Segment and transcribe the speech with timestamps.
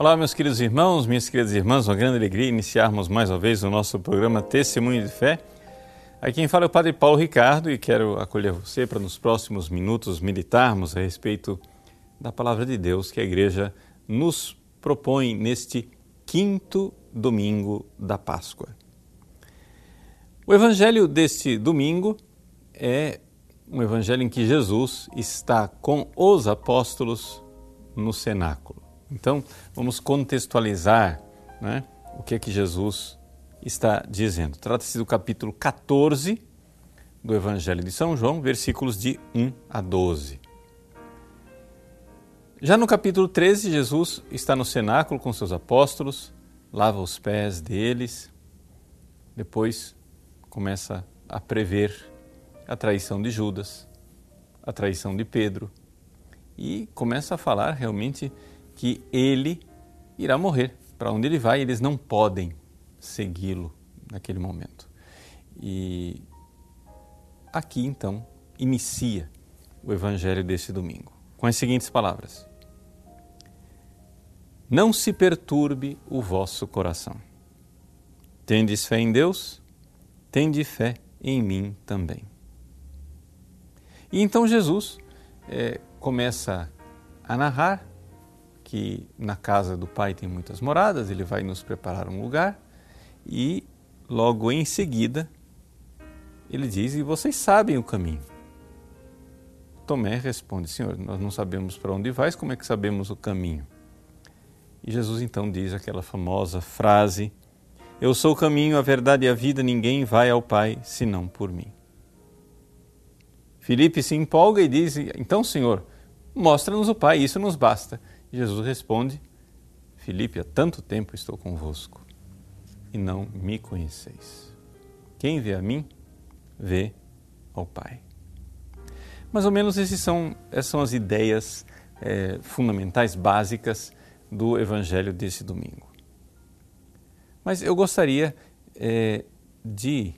[0.00, 3.68] Olá, meus queridos irmãos, minhas queridas irmãs, uma grande alegria iniciarmos mais uma vez o
[3.68, 5.38] nosso programa Testemunho de Fé.
[6.22, 9.68] Aqui quem fala é o Padre Paulo Ricardo e quero acolher você para nos próximos
[9.68, 11.60] minutos meditarmos a respeito
[12.18, 13.74] da palavra de Deus que a igreja
[14.08, 15.86] nos propõe neste
[16.24, 18.70] quinto domingo da Páscoa.
[20.46, 22.16] O evangelho deste domingo
[22.72, 23.20] é
[23.70, 27.44] um evangelho em que Jesus está com os apóstolos
[27.94, 28.79] no cenáculo.
[29.10, 29.42] Então,
[29.74, 31.20] vamos contextualizar
[31.60, 31.84] né,
[32.18, 33.18] o que é que Jesus
[33.60, 34.56] está dizendo.
[34.56, 36.40] Trata-se do capítulo 14
[37.22, 40.40] do Evangelho de São João, versículos de 1 a 12.
[42.62, 46.32] Já no capítulo 13, Jesus está no cenáculo com seus apóstolos,
[46.72, 48.30] lava os pés deles,
[49.34, 49.96] depois
[50.48, 52.10] começa a prever
[52.68, 53.88] a traição de Judas,
[54.62, 55.70] a traição de Pedro,
[56.56, 58.30] e começa a falar realmente
[58.80, 59.60] que ele
[60.16, 60.74] irá morrer.
[60.96, 62.54] Para onde ele vai, eles não podem
[62.98, 63.74] segui-lo
[64.10, 64.88] naquele momento.
[65.60, 66.22] E
[67.52, 68.26] aqui então
[68.58, 69.30] inicia
[69.84, 72.48] o evangelho desse domingo com as seguintes palavras:
[74.70, 77.20] Não se perturbe o vosso coração.
[78.46, 79.60] Tendes fé em Deus?
[80.32, 82.24] Tende fé em mim também.
[84.10, 84.96] E então Jesus
[85.50, 86.72] é, começa
[87.22, 87.89] a narrar
[88.70, 92.56] que na casa do Pai tem muitas moradas, ele vai nos preparar um lugar
[93.26, 93.64] e
[94.08, 95.28] logo em seguida
[96.48, 98.20] ele diz: E vocês sabem o caminho.
[99.88, 103.66] Tomé responde: Senhor, nós não sabemos para onde vais, como é que sabemos o caminho?
[104.86, 107.32] E Jesus então diz aquela famosa frase:
[108.00, 111.50] Eu sou o caminho, a verdade e a vida, ninguém vai ao Pai senão por
[111.50, 111.72] mim.
[113.58, 115.84] Filipe se empolga e diz: Então, Senhor,
[116.32, 118.00] mostra-nos o Pai, isso nos basta.
[118.32, 119.20] Jesus responde:
[119.96, 122.04] Filipe, há tanto tempo estou convosco
[122.92, 124.54] e não me conheceis.
[125.18, 125.86] Quem vê a mim,
[126.58, 126.94] vê
[127.52, 128.00] ao Pai.
[129.32, 131.64] Mais ou menos são, essas são as ideias
[132.00, 133.92] é, fundamentais, básicas
[134.30, 135.90] do Evangelho desse domingo.
[137.44, 138.34] Mas eu gostaria
[138.74, 139.24] é,
[139.64, 140.14] de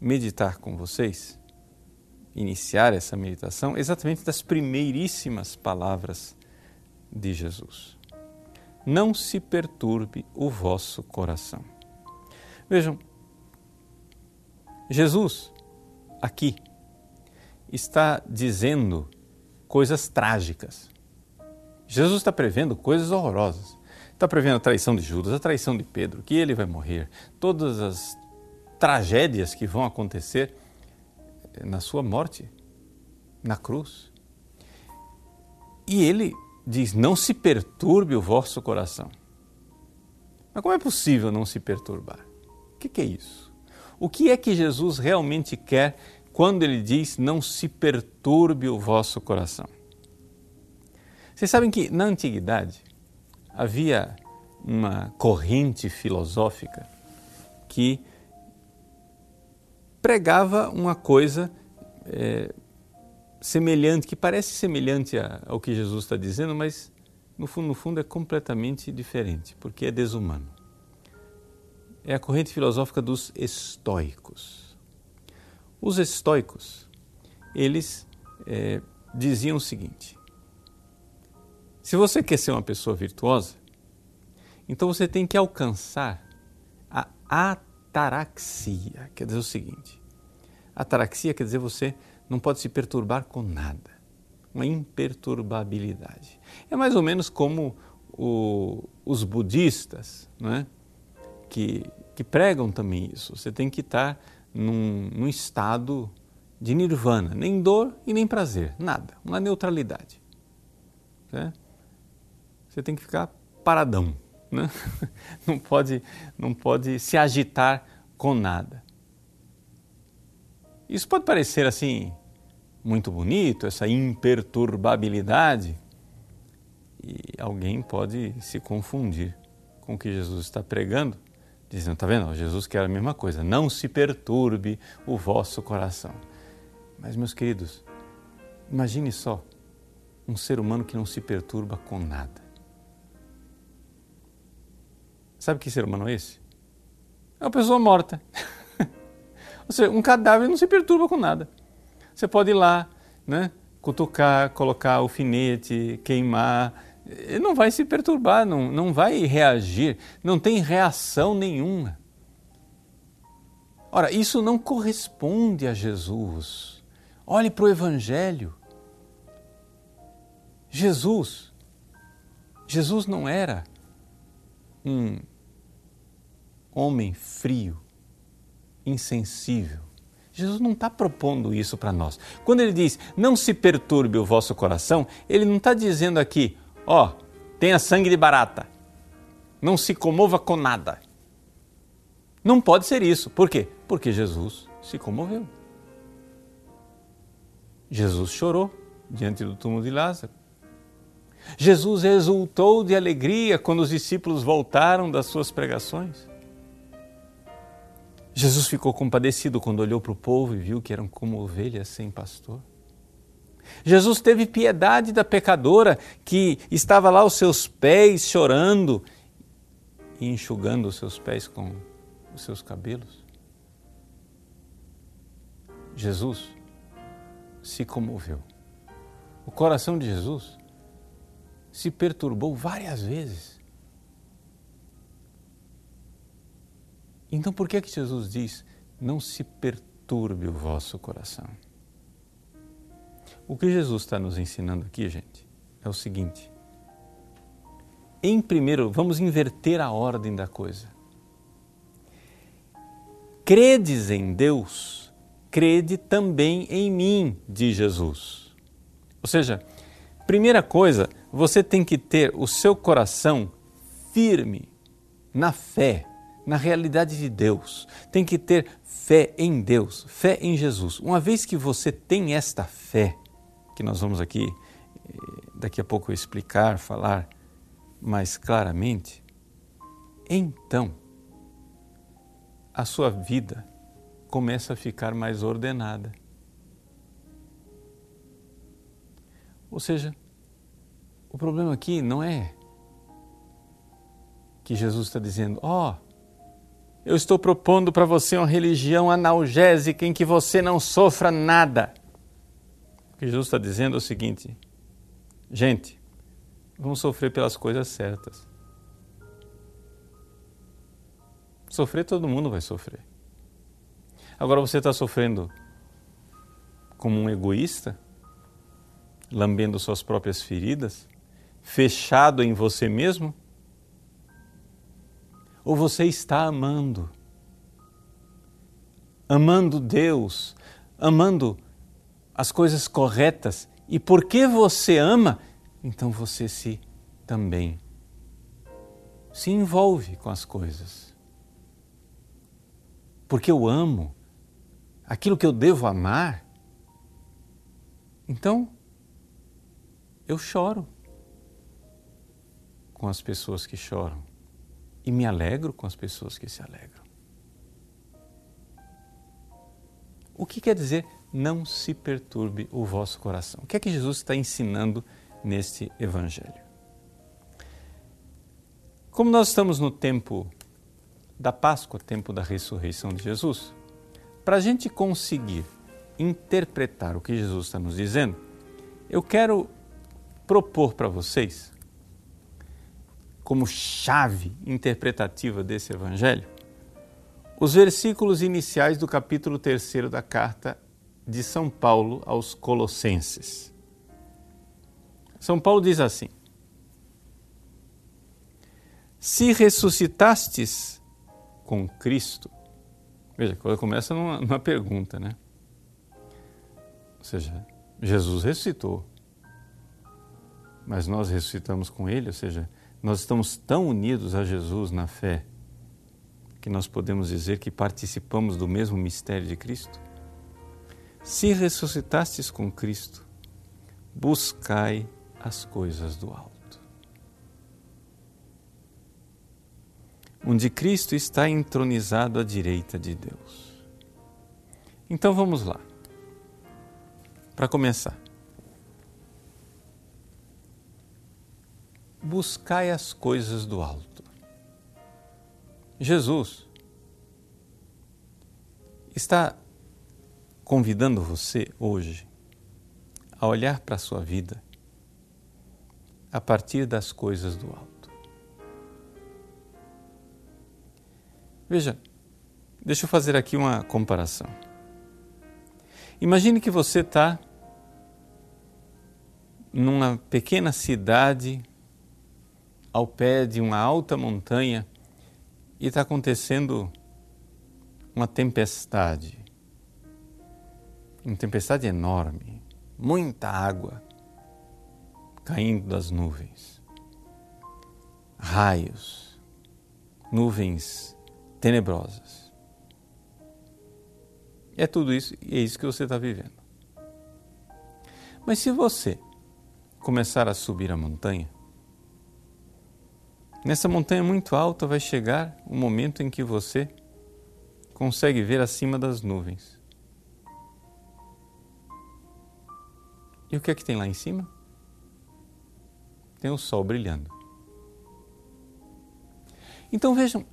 [0.00, 1.38] meditar com vocês,
[2.34, 6.36] iniciar essa meditação, exatamente das primeiríssimas palavras
[7.14, 7.96] de Jesus.
[8.84, 11.64] Não se perturbe o vosso coração.
[12.68, 12.98] Vejam,
[14.90, 15.52] Jesus
[16.20, 16.56] aqui
[17.72, 19.08] está dizendo
[19.66, 20.90] coisas trágicas.
[21.86, 23.76] Jesus está prevendo coisas horrorosas.
[24.12, 27.10] Está prevendo a traição de Judas, a traição de Pedro, que ele vai morrer,
[27.40, 28.16] todas as
[28.78, 30.54] tragédias que vão acontecer
[31.62, 32.48] na sua morte,
[33.42, 34.12] na cruz.
[35.86, 36.32] E ele
[36.66, 39.10] diz: Não se perturbe o vosso coração.
[40.52, 42.20] Mas como é possível não se perturbar?
[42.74, 43.52] O que é isso?
[43.98, 45.96] O que é que Jesus realmente quer
[46.32, 49.66] quando ele diz: Não se perturbe o vosso coração?
[51.34, 52.82] Vocês sabem que na antiguidade
[53.50, 54.14] havia
[54.64, 56.88] uma corrente filosófica
[57.68, 58.00] que
[60.00, 61.50] pregava uma coisa
[62.06, 62.52] é,
[63.44, 66.90] semelhante, que parece semelhante ao que Jesus está dizendo, mas
[67.36, 70.48] no fundo, no fundo é completamente diferente, porque é desumano.
[72.02, 74.74] É a corrente filosófica dos estoicos.
[75.78, 76.88] Os estoicos,
[77.54, 78.06] eles
[78.46, 78.80] é,
[79.14, 80.18] diziam o seguinte:
[81.82, 83.56] se você quer ser uma pessoa virtuosa,
[84.66, 86.26] então você tem que alcançar
[86.90, 90.02] a ataraxia, quer dizer o seguinte:
[90.74, 91.94] ataraxia quer dizer você
[92.28, 93.90] não pode se perturbar com nada.
[94.54, 96.40] Uma imperturbabilidade.
[96.70, 97.76] É mais ou menos como
[98.12, 100.66] o, os budistas, não é?
[101.54, 101.84] que,
[102.16, 103.36] que pregam também isso.
[103.36, 104.18] Você tem que estar
[104.52, 106.10] num, num estado
[106.60, 110.20] de nirvana, nem dor e nem prazer, nada, uma neutralidade.
[111.30, 111.52] Né?
[112.68, 113.32] Você tem que ficar
[113.62, 114.16] paradão,
[114.50, 114.68] né?
[115.46, 116.02] não, pode,
[116.36, 117.84] não pode se agitar
[118.16, 118.82] com nada.
[120.88, 122.12] Isso pode parecer assim
[122.84, 125.74] muito bonito, essa imperturbabilidade,
[127.02, 129.34] e alguém pode se confundir
[129.80, 131.16] com o que Jesus está pregando,
[131.68, 132.34] dizendo: está vendo?
[132.34, 136.14] Jesus quer a mesma coisa, não se perturbe o vosso coração.
[136.98, 137.82] Mas, meus queridos,
[138.70, 139.42] imagine só
[140.28, 142.44] um ser humano que não se perturba com nada.
[145.38, 146.40] Sabe que ser humano é esse?
[147.38, 148.20] É uma pessoa morta.
[149.68, 151.48] Ou seja, um cadáver não se perturba com nada.
[152.14, 152.88] Você pode ir lá,
[153.26, 153.50] né,
[153.80, 156.72] cutucar, colocar alfinete, queimar,
[157.06, 161.98] ele não vai se perturbar, não, não vai reagir, não tem reação nenhuma.
[163.92, 166.82] Ora, isso não corresponde a Jesus.
[167.26, 168.54] Olhe para o Evangelho.
[170.68, 171.52] Jesus,
[172.66, 173.62] Jesus não era
[174.84, 175.20] um
[176.72, 177.80] homem frio,
[178.84, 179.82] insensível.
[180.34, 182.18] Jesus não está propondo isso para nós.
[182.44, 187.06] Quando ele diz não se perturbe o vosso coração, ele não está dizendo aqui, ó,
[187.06, 187.24] oh,
[187.60, 188.66] tenha sangue de barata,
[189.62, 190.98] não se comova com nada.
[192.42, 193.30] Não pode ser isso.
[193.30, 193.68] Por quê?
[193.86, 195.46] Porque Jesus se comoveu.
[197.88, 198.74] Jesus chorou
[199.08, 200.32] diante do túmulo de Lázaro.
[201.56, 206.28] Jesus exultou de alegria quando os discípulos voltaram das suas pregações.
[208.34, 212.10] Jesus ficou compadecido quando olhou para o povo e viu que eram como ovelhas sem
[212.10, 212.60] pastor.
[213.84, 219.02] Jesus teve piedade da pecadora que estava lá aos seus pés chorando
[220.20, 221.74] e enxugando os seus pés com
[222.34, 223.24] os seus cabelos.
[225.96, 226.48] Jesus
[227.62, 228.42] se comoveu.
[229.46, 230.58] O coração de Jesus
[231.70, 233.53] se perturbou várias vezes.
[237.30, 238.64] Então por que que Jesus diz:
[239.00, 241.46] "Não se perturbe o vosso coração"?
[243.46, 245.46] O que Jesus está nos ensinando aqui, gente,
[245.82, 246.50] é o seguinte:
[248.26, 250.88] em primeiro, vamos inverter a ordem da coisa.
[253.44, 255.12] Credes em Deus,
[255.50, 258.54] crede também em mim, diz Jesus.
[259.22, 259.62] Ou seja,
[260.26, 263.52] primeira coisa, você tem que ter o seu coração
[264.14, 264.70] firme
[265.34, 266.06] na fé,
[266.46, 267.86] na realidade de Deus.
[268.12, 270.98] Tem que ter fé em Deus, fé em Jesus.
[271.00, 273.16] Uma vez que você tem esta fé,
[273.74, 277.28] que nós vamos aqui eh, daqui a pouco explicar, falar
[278.00, 279.22] mais claramente,
[280.28, 280.94] então
[282.72, 283.66] a sua vida
[284.28, 286.12] começa a ficar mais ordenada.
[289.70, 290.14] Ou seja,
[291.30, 292.54] o problema aqui não é
[294.62, 296.03] que Jesus está dizendo, ó, oh,
[297.04, 301.92] eu estou propondo para você uma religião analgésica em que você não sofra nada.
[303.12, 304.56] O que Jesus está dizendo é o seguinte:
[305.50, 306.00] gente,
[306.78, 308.48] vamos sofrer pelas coisas certas.
[311.68, 313.00] Sofrer, todo mundo vai sofrer.
[314.38, 315.50] Agora você está sofrendo
[316.96, 317.98] como um egoísta,
[319.30, 321.08] lambendo suas próprias feridas?
[321.64, 323.34] fechado em você mesmo?
[325.64, 327.10] Ou você está amando?
[329.26, 330.54] Amando Deus,
[330.98, 331.56] amando
[332.34, 335.38] as coisas corretas, e porque você ama,
[335.82, 336.80] então você se
[337.26, 337.80] também
[339.32, 341.14] se envolve com as coisas.
[343.26, 344.14] Porque eu amo
[345.06, 346.44] aquilo que eu devo amar,
[348.28, 348.68] então
[350.28, 350.86] eu choro
[352.92, 354.33] com as pessoas que choram
[355.04, 357.04] e me alegro com as pessoas que se alegram.
[360.34, 363.62] O que quer dizer não se perturbe o vosso coração?
[363.62, 365.04] O que é que Jesus está ensinando
[365.44, 366.64] neste Evangelho?
[369.10, 370.50] Como nós estamos no tempo
[371.38, 373.72] da Páscoa, tempo da ressurreição de Jesus,
[374.44, 375.64] para a gente conseguir
[376.18, 378.36] interpretar o que Jesus está nos dizendo,
[379.08, 379.68] eu quero
[380.46, 381.73] propor para vocês
[383.44, 386.54] como chave interpretativa desse evangelho
[387.58, 390.76] os versículos iniciais do capítulo 3 da carta
[391.26, 393.72] de São Paulo aos Colossenses.
[395.38, 396.28] São Paulo diz assim:
[399.18, 401.00] Se ressuscitastes
[401.64, 402.50] com Cristo,
[403.36, 405.36] veja, começa numa, numa pergunta, né?
[407.18, 407.66] Ou seja,
[408.02, 409.06] Jesus ressuscitou,
[410.86, 412.68] mas nós ressuscitamos com Ele, ou seja,
[413.04, 415.44] nós estamos tão unidos a Jesus na fé
[416.58, 420.00] que nós podemos dizer que participamos do mesmo mistério de Cristo?
[421.22, 423.22] Se ressuscitastes com Cristo,
[424.14, 425.06] buscai
[425.38, 426.80] as coisas do alto.
[430.42, 433.84] Onde Cristo está entronizado à direita de Deus.
[435.10, 435.78] Então vamos lá.
[437.54, 438.16] Para começar,
[442.24, 444.24] buscai as coisas do alto.
[446.00, 446.66] Jesus
[449.14, 449.54] está
[450.64, 452.26] convidando você hoje
[453.38, 454.62] a olhar para a sua vida,
[456.32, 458.10] a partir das coisas do alto.
[461.68, 461.98] Veja,
[462.84, 464.48] deixa eu fazer aqui uma comparação.
[466.20, 467.38] Imagine que você está
[469.72, 471.62] numa pequena cidade
[472.94, 474.86] ao pé de uma alta montanha
[475.80, 476.92] e está acontecendo
[478.14, 479.44] uma tempestade.
[481.24, 482.62] Uma tempestade enorme,
[482.96, 484.00] muita água
[485.44, 486.80] caindo das nuvens,
[488.38, 489.40] raios,
[490.30, 491.16] nuvens
[491.60, 492.52] tenebrosas.
[494.76, 496.62] É tudo isso e é isso que você está vivendo.
[498.46, 499.18] Mas se você
[499.98, 501.53] começar a subir a montanha,
[503.64, 506.88] nessa montanha muito alta vai chegar o momento em que você
[507.94, 509.80] consegue ver acima das nuvens.
[513.50, 514.48] E o que é que tem lá em cima?
[516.40, 517.30] Tem o sol brilhando.
[519.92, 520.44] Então vejam,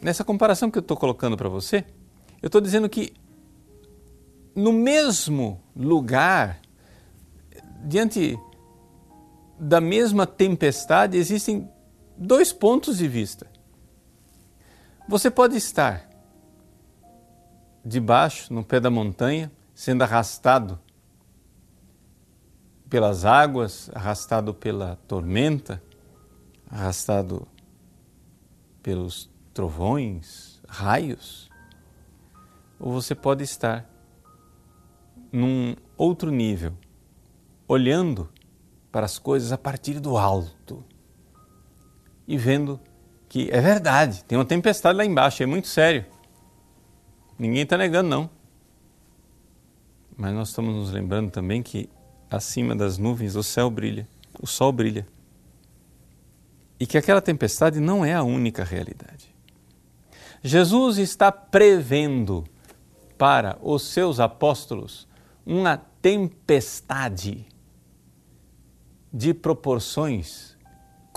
[0.00, 1.84] nessa comparação que eu estou colocando para você,
[2.40, 3.12] eu estou dizendo que
[4.54, 6.60] no mesmo lugar,
[7.84, 8.38] diante
[9.58, 11.68] da mesma tempestade, existem
[12.16, 13.46] dois pontos de vista.
[15.08, 16.08] Você pode estar
[17.84, 20.80] debaixo, no pé da montanha, sendo arrastado
[22.88, 25.82] pelas águas, arrastado pela tormenta,
[26.68, 27.46] arrastado
[28.82, 31.48] pelos trovões, raios,
[32.78, 33.88] ou você pode estar
[35.30, 36.72] num outro nível,
[37.68, 38.28] olhando
[38.90, 40.84] para as coisas a partir do alto
[42.26, 42.80] e vendo
[43.28, 46.04] que é verdade, tem uma tempestade lá embaixo, é muito sério.
[47.38, 48.30] Ninguém está negando, não.
[50.16, 51.90] Mas nós estamos nos lembrando também que
[52.30, 54.08] acima das nuvens o céu brilha,
[54.40, 55.06] o sol brilha.
[56.80, 59.34] E que aquela tempestade não é a única realidade.
[60.42, 62.44] Jesus está prevendo
[63.18, 65.08] para os seus apóstolos
[65.44, 67.46] uma tempestade
[69.12, 70.55] de proporções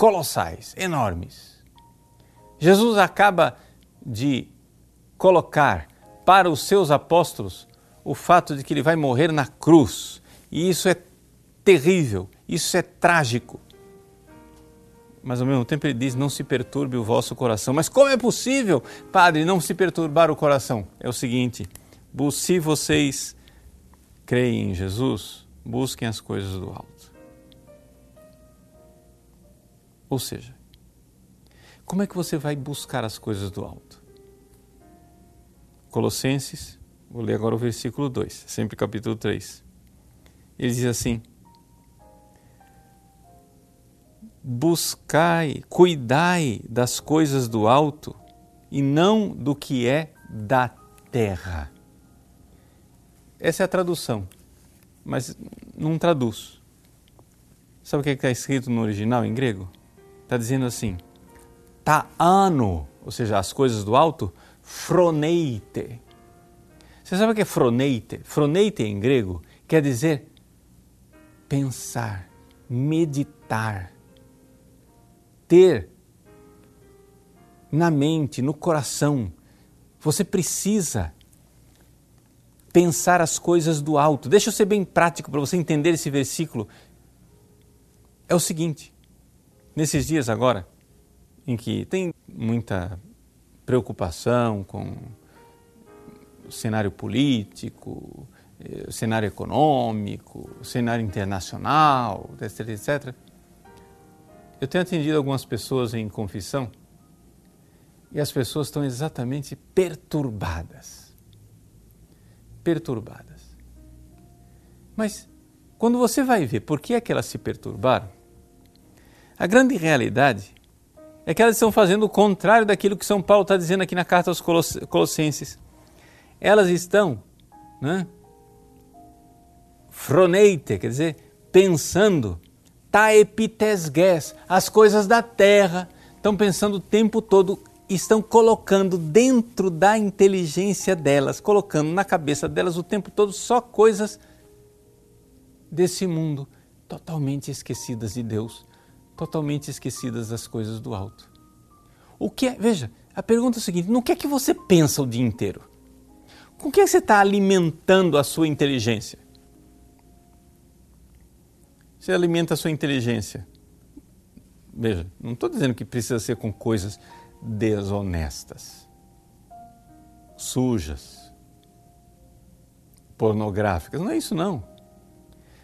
[0.00, 1.62] colossais, enormes.
[2.58, 3.58] Jesus acaba
[4.00, 4.48] de
[5.18, 5.88] colocar
[6.24, 7.68] para os seus apóstolos
[8.02, 10.22] o fato de que ele vai morrer na cruz.
[10.50, 10.96] E isso é
[11.62, 13.60] terrível, isso é trágico.
[15.22, 17.74] Mas ao mesmo tempo ele diz: não se perturbe o vosso coração.
[17.74, 20.88] Mas como é possível, Padre, não se perturbar o coração?
[20.98, 21.66] É o seguinte:
[22.32, 23.36] se vocês
[24.24, 27.09] creem em Jesus, busquem as coisas do alto.
[30.10, 30.52] Ou seja,
[31.86, 34.02] como é que você vai buscar as coisas do alto?
[35.88, 39.62] Colossenses, vou ler agora o versículo 2, sempre capítulo 3.
[40.58, 41.22] Ele diz assim:
[44.42, 48.14] Buscai, cuidai das coisas do alto
[48.68, 50.68] e não do que é da
[51.12, 51.70] terra.
[53.38, 54.28] Essa é a tradução,
[55.04, 55.36] mas
[55.76, 56.60] não traduz.
[57.82, 59.70] Sabe o que é está escrito no original em grego?
[60.30, 60.96] Está dizendo assim:
[62.16, 64.32] ano, ou seja, as coisas do alto,
[64.62, 66.00] froneite.
[67.02, 68.20] Você sabe o que é froneite?
[68.22, 70.28] Froneite em grego quer dizer
[71.48, 72.30] pensar,
[72.68, 73.92] meditar,
[75.48, 75.90] ter
[77.72, 79.32] na mente, no coração.
[79.98, 81.12] Você precisa
[82.72, 84.28] pensar as coisas do alto.
[84.28, 86.68] Deixa eu ser bem prático para você entender esse versículo.
[88.28, 88.94] É o seguinte:
[89.74, 90.66] nesses dias agora,
[91.46, 93.00] em que tem muita
[93.64, 94.96] preocupação com
[96.46, 98.26] o cenário político,
[98.58, 103.14] eh, o cenário econômico, o cenário internacional, etc, etc.
[104.60, 106.70] Eu tenho atendido algumas pessoas em confissão
[108.12, 111.14] e as pessoas estão exatamente perturbadas.
[112.62, 113.56] Perturbadas.
[114.96, 115.28] Mas
[115.78, 118.08] quando você vai ver por que é que elas se perturbaram,
[119.40, 120.54] a grande realidade
[121.24, 124.04] é que elas estão fazendo o contrário daquilo que São Paulo está dizendo aqui na
[124.04, 125.58] carta aos Colossenses.
[126.38, 127.22] Elas estão
[127.80, 128.06] né,
[129.88, 131.16] froneite, quer dizer,
[131.50, 132.38] pensando,
[132.90, 140.94] taepitesges, as coisas da terra, estão pensando o tempo todo, estão colocando dentro da inteligência
[140.94, 144.20] delas, colocando na cabeça delas o tempo todo só coisas
[145.72, 146.46] desse mundo,
[146.86, 148.68] totalmente esquecidas de Deus,
[149.26, 151.30] totalmente esquecidas das coisas do alto.
[152.18, 155.02] O que é, veja, a pergunta é a seguinte: no que é que você pensa
[155.02, 155.62] o dia inteiro?
[156.58, 159.18] Com que, é que você está alimentando a sua inteligência?
[161.98, 163.46] Você alimenta a sua inteligência
[164.72, 166.98] Veja, não estou dizendo que precisa ser com coisas
[167.42, 168.88] desonestas,
[170.36, 171.30] sujas,
[173.18, 174.00] pornográficas.
[174.00, 174.64] Não é isso, não.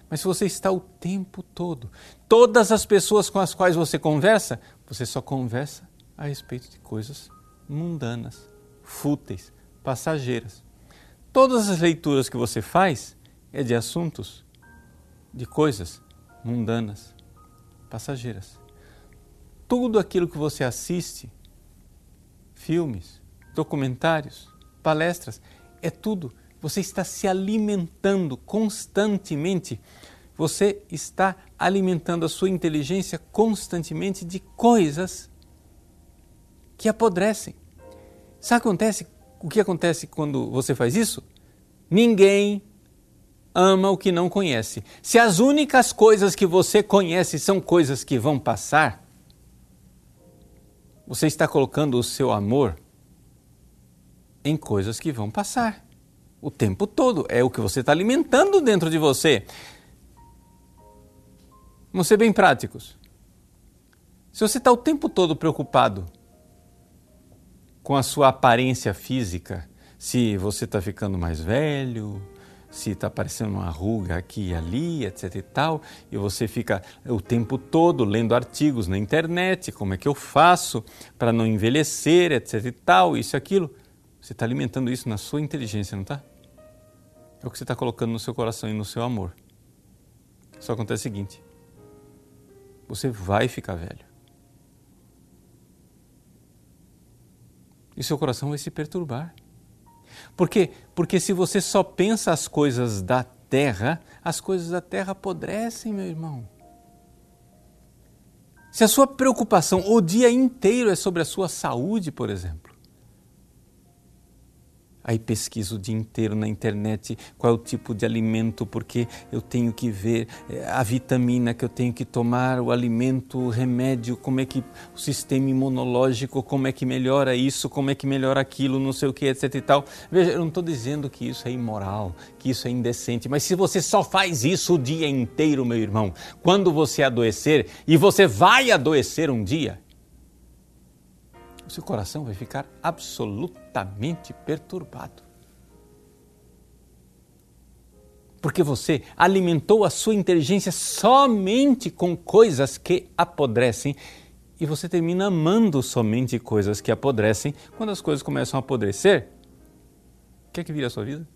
[0.09, 1.91] Mas se você está o tempo todo,
[2.29, 7.29] todas as pessoas com as quais você conversa, você só conversa a respeito de coisas
[7.69, 8.49] mundanas,
[8.83, 10.65] fúteis, passageiras.
[11.33, 13.17] Todas as leituras que você faz
[13.53, 14.45] é de assuntos,
[15.35, 16.01] de coisas
[16.45, 17.15] mundanas,
[17.91, 18.61] passageiras.
[19.69, 21.31] Tudo aquilo que você assiste,
[22.55, 23.21] filmes,
[23.55, 24.49] documentários,
[24.83, 25.41] palestras,
[25.83, 26.33] é tudo.
[26.61, 29.81] Você está se alimentando constantemente.
[30.37, 35.31] Você está alimentando a sua inteligência constantemente de coisas
[36.77, 37.55] que apodrecem.
[38.41, 39.07] Sabe acontece?
[39.41, 41.23] O que acontece quando você faz isso?
[41.91, 42.63] Ninguém
[43.55, 44.83] ama o que não conhece.
[45.01, 49.03] Se as únicas coisas que você conhece são coisas que vão passar,
[51.07, 52.77] você está colocando o seu amor
[54.45, 55.86] em coisas que vão passar
[56.41, 57.27] o tempo todo.
[57.29, 59.45] É o que você está alimentando dentro de você.
[61.93, 62.99] Vamos ser bem práticos.
[64.33, 66.05] Se você está o tempo todo preocupado
[67.83, 72.21] com a sua aparência física, se você está ficando mais velho,
[72.71, 75.81] se está aparecendo uma ruga aqui e ali, etc e tal,
[76.13, 80.85] e você fica o tempo todo lendo artigos na internet, como é que eu faço
[81.19, 83.75] para não envelhecer, etc e tal, isso e aquilo.
[84.27, 86.21] Você está alimentando isso na sua inteligência, não está?
[87.41, 89.33] É o que você está colocando no seu coração e no seu amor.
[90.59, 91.41] Só acontece o seguinte:
[92.89, 94.05] você vai ficar velho.
[97.97, 99.33] E seu coração vai se perturbar.
[100.37, 100.73] Por quê?
[100.93, 106.05] Porque se você só pensa as coisas da terra, as coisas da terra apodrecem, meu
[106.05, 106.49] irmão.
[108.73, 112.66] Se a sua preocupação o dia inteiro é sobre a sua saúde, por exemplo,
[115.07, 119.41] Aí pesquiso o dia inteiro na internet qual é o tipo de alimento, porque eu
[119.41, 124.17] tenho que ver eh, a vitamina que eu tenho que tomar, o alimento, o remédio,
[124.17, 128.41] como é que o sistema imunológico, como é que melhora isso, como é que melhora
[128.41, 129.85] aquilo, não sei o que, etc e tal.
[130.11, 133.55] Veja, eu não estou dizendo que isso é imoral, que isso é indecente, mas se
[133.55, 138.73] você só faz isso o dia inteiro, meu irmão, quando você adoecer, e você vai
[138.73, 139.79] adoecer um dia,
[141.67, 145.23] o seu coração vai ficar absolutamente perturbado.
[148.41, 153.97] Porque você alimentou a sua inteligência somente com coisas que apodrecem
[154.61, 157.55] e você termina amando somente coisas que apodrecem.
[157.77, 159.29] Quando as coisas começam a apodrecer,
[160.49, 161.27] o que é que vira a sua vida?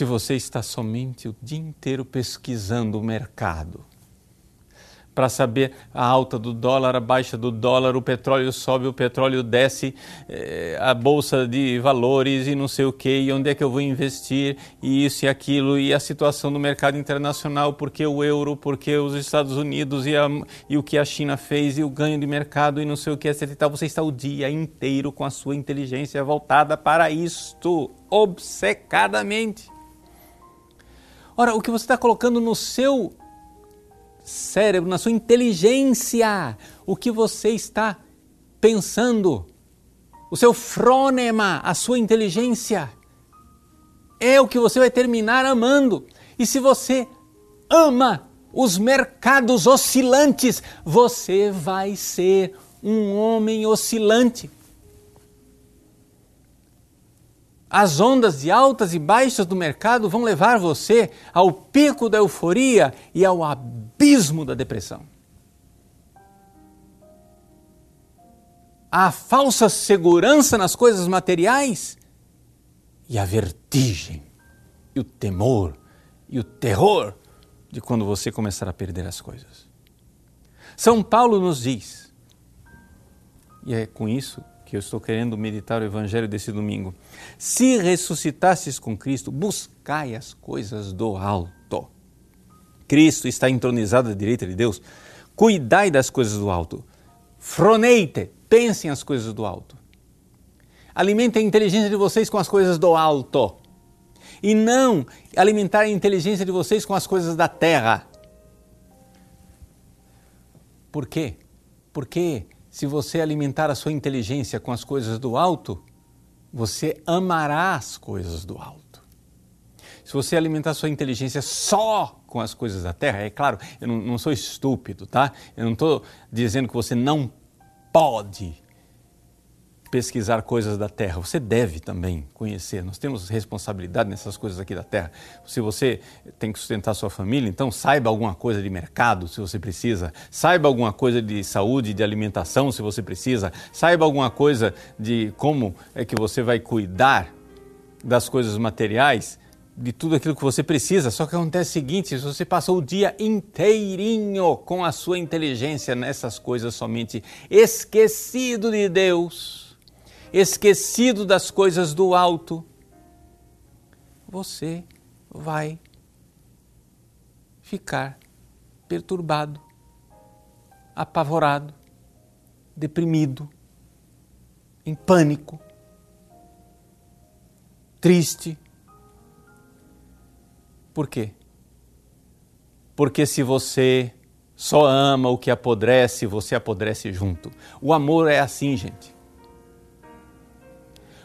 [0.00, 3.84] Se você está somente o dia inteiro pesquisando o mercado
[5.14, 9.42] para saber a alta do dólar, a baixa do dólar, o petróleo sobe, o petróleo
[9.42, 9.94] desce,
[10.26, 13.70] eh, a bolsa de valores e não sei o que, e onde é que eu
[13.70, 18.56] vou investir, e isso e aquilo, e a situação do mercado internacional, porque o euro,
[18.56, 20.26] porque os Estados Unidos e, a,
[20.66, 23.18] e o que a China fez, e o ganho de mercado, e não sei o
[23.18, 23.54] que, etc.
[23.54, 23.68] Tal.
[23.68, 29.68] Você está o dia inteiro com a sua inteligência voltada para isto, obcecadamente.
[31.40, 33.14] Ora, o que você está colocando no seu
[34.22, 37.96] cérebro, na sua inteligência, o que você está
[38.60, 39.46] pensando,
[40.30, 42.92] o seu frônema, a sua inteligência,
[44.20, 46.06] é o que você vai terminar amando.
[46.38, 47.08] E se você
[47.70, 54.50] ama os mercados oscilantes, você vai ser um homem oscilante.
[57.70, 62.92] As ondas de altas e baixas do mercado vão levar você ao pico da euforia
[63.14, 65.04] e ao abismo da depressão.
[68.90, 71.96] A falsa segurança nas coisas materiais
[73.08, 74.24] e a vertigem,
[74.92, 75.76] e o temor,
[76.28, 77.14] e o terror
[77.70, 79.68] de quando você começar a perder as coisas.
[80.76, 82.12] São Paulo nos diz,
[83.64, 86.94] e é com isso que eu estou querendo meditar o Evangelho desse domingo.
[87.36, 91.88] Se ressuscitastes com Cristo, buscai as coisas do alto.
[92.86, 94.80] Cristo está entronizado à direita de Deus.
[95.34, 96.84] Cuidai das coisas do alto.
[97.36, 99.76] Froneite, pensem as coisas do alto.
[100.94, 103.56] Alimentem a inteligência de vocês com as coisas do alto.
[104.40, 105.04] E não
[105.36, 108.06] alimentar a inteligência de vocês com as coisas da terra.
[110.92, 111.34] Por quê?
[111.92, 115.82] Porque se você alimentar a sua inteligência com as coisas do alto,
[116.52, 119.02] você amará as coisas do alto.
[120.04, 124.00] Se você alimentar sua inteligência só com as coisas da terra, é claro, eu não,
[124.00, 125.32] não sou estúpido, tá?
[125.56, 126.02] Eu não estou
[126.32, 127.30] dizendo que você não
[127.92, 128.60] pode
[129.90, 131.18] pesquisar coisas da terra.
[131.20, 132.84] Você deve também conhecer.
[132.84, 135.10] Nós temos responsabilidade nessas coisas aqui da terra.
[135.44, 136.00] Se você
[136.38, 140.12] tem que sustentar sua família, então saiba alguma coisa de mercado, se você precisa.
[140.30, 143.52] Saiba alguma coisa de saúde, de alimentação, se você precisa.
[143.72, 147.34] Saiba alguma coisa de como é que você vai cuidar
[148.02, 149.38] das coisas materiais,
[149.76, 151.10] de tudo aquilo que você precisa.
[151.10, 155.94] Só que acontece o seguinte: se você passou o dia inteirinho com a sua inteligência
[155.94, 159.69] nessas coisas somente, esquecido de Deus,
[160.32, 162.64] esquecido das coisas do alto,
[164.28, 164.84] você
[165.28, 165.78] vai
[167.60, 168.18] ficar
[168.88, 169.60] perturbado,
[170.94, 171.74] apavorado,
[172.76, 173.48] deprimido,
[174.84, 175.60] em pânico
[178.00, 178.58] triste.
[180.94, 181.32] Por quê?
[182.96, 184.12] Porque se você
[184.56, 187.50] só ama o que apodrece, você apodrece junto.
[187.80, 189.14] O amor é assim, gente.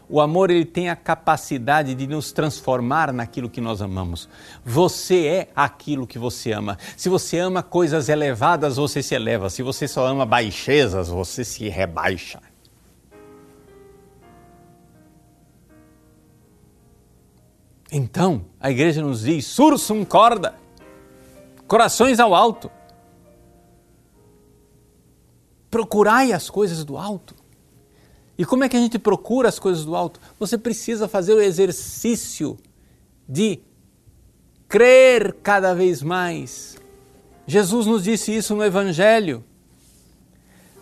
[0.08, 4.30] O amor ele tem a capacidade de nos transformar naquilo que nós amamos.
[4.63, 6.78] Você é aquilo que você ama.
[6.96, 9.50] Se você ama coisas elevadas, você se eleva.
[9.50, 12.39] Se você só ama baixezas, você se rebaixa.
[17.91, 20.56] Então, a igreja nos diz: sursum corda,
[21.68, 22.70] corações ao alto.
[25.70, 27.35] Procurai as coisas do alto.
[28.38, 30.19] E como é que a gente procura as coisas do alto?
[30.39, 32.58] Você precisa fazer o exercício
[33.28, 33.60] de
[34.67, 36.78] crer cada vez mais.
[37.48, 39.43] Jesus nos disse isso no Evangelho.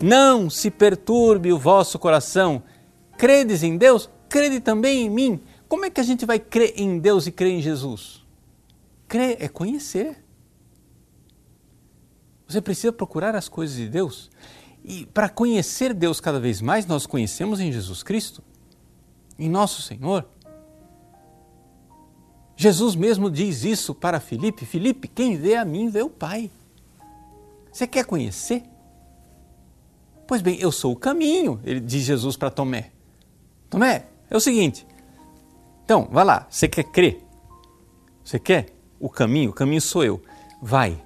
[0.01, 2.63] Não se perturbe o vosso coração.
[3.17, 4.09] Credes em Deus?
[4.27, 5.41] Crede também em mim.
[5.67, 8.23] Como é que a gente vai crer em Deus e crer em Jesus?
[9.07, 10.23] Crer é conhecer.
[12.47, 14.29] Você precisa procurar as coisas de Deus.
[14.83, 18.43] E para conhecer Deus cada vez mais, nós conhecemos em Jesus Cristo,
[19.39, 20.27] em nosso Senhor.
[22.55, 26.51] Jesus mesmo diz isso para Filipe: Filipe, quem vê a mim vê o Pai.
[27.71, 28.63] Você quer conhecer?
[30.27, 32.91] Pois bem, eu sou o caminho, ele diz Jesus para Tomé.
[33.69, 34.85] Tomé, é o seguinte:
[35.83, 37.21] então, vai lá, você quer crer?
[38.23, 38.67] Você quer
[38.99, 39.49] o caminho?
[39.49, 40.21] O caminho sou eu.
[40.61, 41.03] Vai,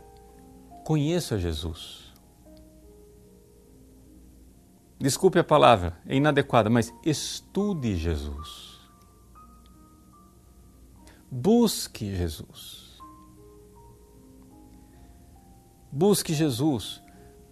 [0.84, 2.07] conheça Jesus.
[5.00, 8.80] Desculpe a palavra, é inadequada, mas estude Jesus.
[11.30, 12.98] Busque Jesus.
[15.92, 17.02] Busque Jesus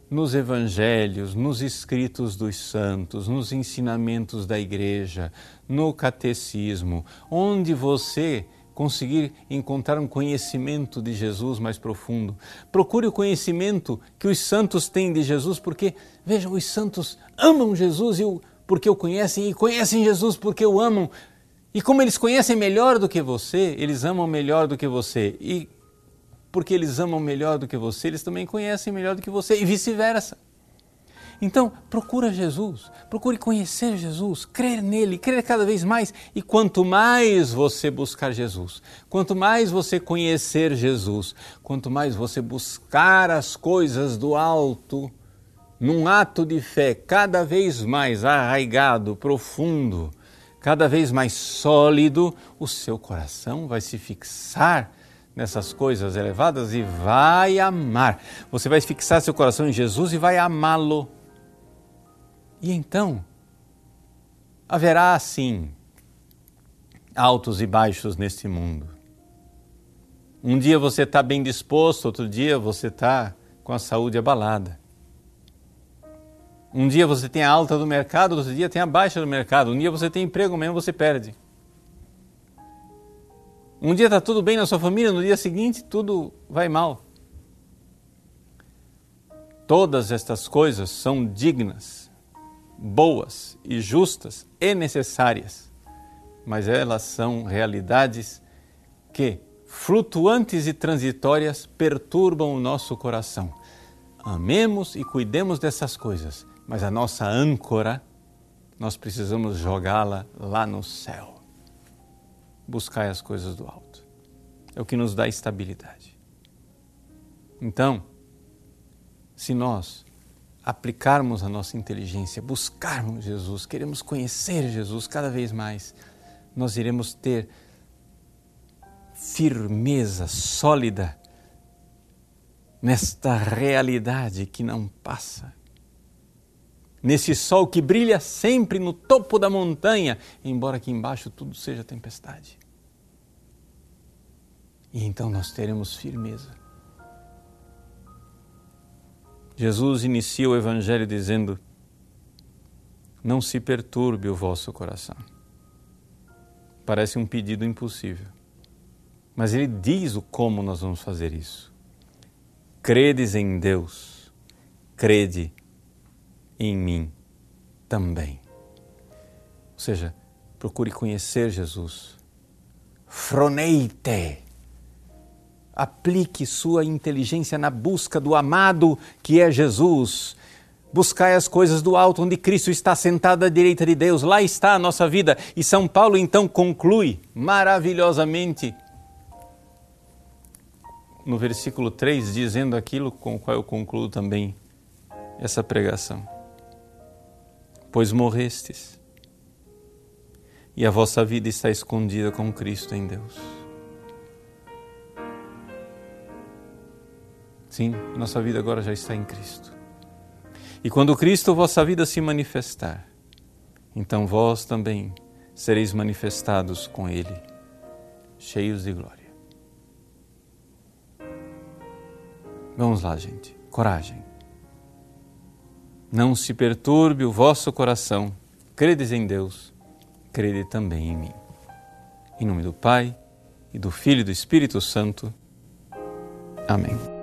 [0.09, 5.31] nos evangelhos, nos escritos dos santos, nos ensinamentos da igreja,
[5.67, 12.37] no catecismo, onde você conseguir encontrar um conhecimento de Jesus mais profundo.
[12.71, 18.19] Procure o conhecimento que os santos têm de Jesus, porque, vejam, os santos amam Jesus
[18.67, 21.09] porque o conhecem e conhecem Jesus porque o amam.
[21.73, 25.37] E como eles conhecem melhor do que você, eles amam melhor do que você.
[25.39, 25.69] E
[26.51, 29.65] porque eles amam melhor do que você, eles também conhecem melhor do que você e
[29.65, 30.37] vice-versa.
[31.41, 36.13] Então, procura Jesus, procure conhecer Jesus, crer nele, crer cada vez mais.
[36.33, 43.29] E quanto mais você buscar Jesus, quanto mais você conhecer Jesus, quanto mais você buscar
[43.29, 45.11] as coisas do alto,
[45.79, 50.11] num ato de fé cada vez mais arraigado, profundo,
[50.61, 54.91] cada vez mais sólido, o seu coração vai se fixar
[55.35, 58.21] nessas coisas elevadas e vai amar.
[58.51, 61.09] Você vai fixar seu coração em Jesus e vai amá-lo.
[62.61, 63.23] E então,
[64.67, 65.71] haverá sim
[67.15, 68.87] altos e baixos neste mundo.
[70.43, 74.79] Um dia você está bem disposto, outro dia você está com a saúde abalada.
[76.73, 79.71] Um dia você tem a alta do mercado, outro dia tem a baixa do mercado.
[79.71, 81.33] Um dia você tem emprego, mesmo você perde.
[83.81, 87.01] Um dia está tudo bem na sua família, no dia seguinte tudo vai mal.
[89.65, 92.04] Todas estas coisas são dignas,
[92.77, 95.71] boas e justas e necessárias,
[96.45, 98.41] mas elas são realidades
[99.13, 103.53] que, flutuantes e transitórias, perturbam o nosso coração.
[104.23, 108.01] Amemos e cuidemos dessas coisas, mas a nossa âncora,
[108.77, 111.35] nós precisamos jogá-la lá no céu
[112.67, 114.05] buscai as coisas do alto.
[114.75, 116.17] É o que nos dá estabilidade.
[117.61, 118.03] Então,
[119.35, 120.04] se nós
[120.65, 125.93] aplicarmos a nossa inteligência, buscarmos Jesus, queremos conhecer Jesus cada vez mais,
[126.55, 127.47] nós iremos ter
[129.13, 131.15] firmeza sólida
[132.81, 135.53] nesta realidade que não passa.
[137.01, 142.57] Nesse sol que brilha sempre no topo da montanha, embora aqui embaixo tudo seja tempestade.
[144.91, 146.64] E então nós teremos firmeza.
[149.55, 151.59] Jesus inicia o Evangelho dizendo:
[153.23, 155.15] Não se perturbe o vosso coração.
[156.85, 158.27] Parece um pedido impossível.
[159.35, 161.73] Mas ele diz o como nós vamos fazer isso.
[162.81, 164.31] Credes em Deus,
[164.95, 165.51] crede
[166.59, 167.11] em mim
[167.89, 168.39] também.
[169.73, 170.15] Ou seja,
[170.59, 172.15] procure conhecer Jesus.
[173.07, 174.44] Froneite.
[175.75, 180.35] Aplique sua inteligência na busca do amado que é Jesus.
[180.93, 184.23] Buscai as coisas do alto, onde Cristo está sentado à direita de Deus.
[184.23, 185.37] Lá está a nossa vida.
[185.55, 188.73] E São Paulo então conclui maravilhosamente
[191.25, 194.55] no versículo 3, dizendo aquilo com o qual eu concluo também
[195.39, 196.25] essa pregação.
[197.91, 198.99] Pois morrestes,
[200.77, 203.64] e a vossa vida está escondida com Cristo em Deus.
[207.75, 209.73] Sim, nossa vida agora já está em Cristo.
[210.81, 213.05] E quando Cristo, vossa vida, se manifestar,
[213.93, 215.13] então vós também
[215.53, 217.35] sereis manifestados com Ele,
[218.37, 219.25] cheios de glória.
[222.77, 223.53] Vamos lá, gente.
[223.69, 224.23] Coragem.
[226.09, 228.33] Não se perturbe o vosso coração.
[228.73, 229.73] Credes em Deus,
[230.31, 231.33] crede também em mim.
[232.39, 233.13] Em nome do Pai,
[233.73, 235.33] e do Filho e do Espírito Santo.
[236.69, 237.14] Amém.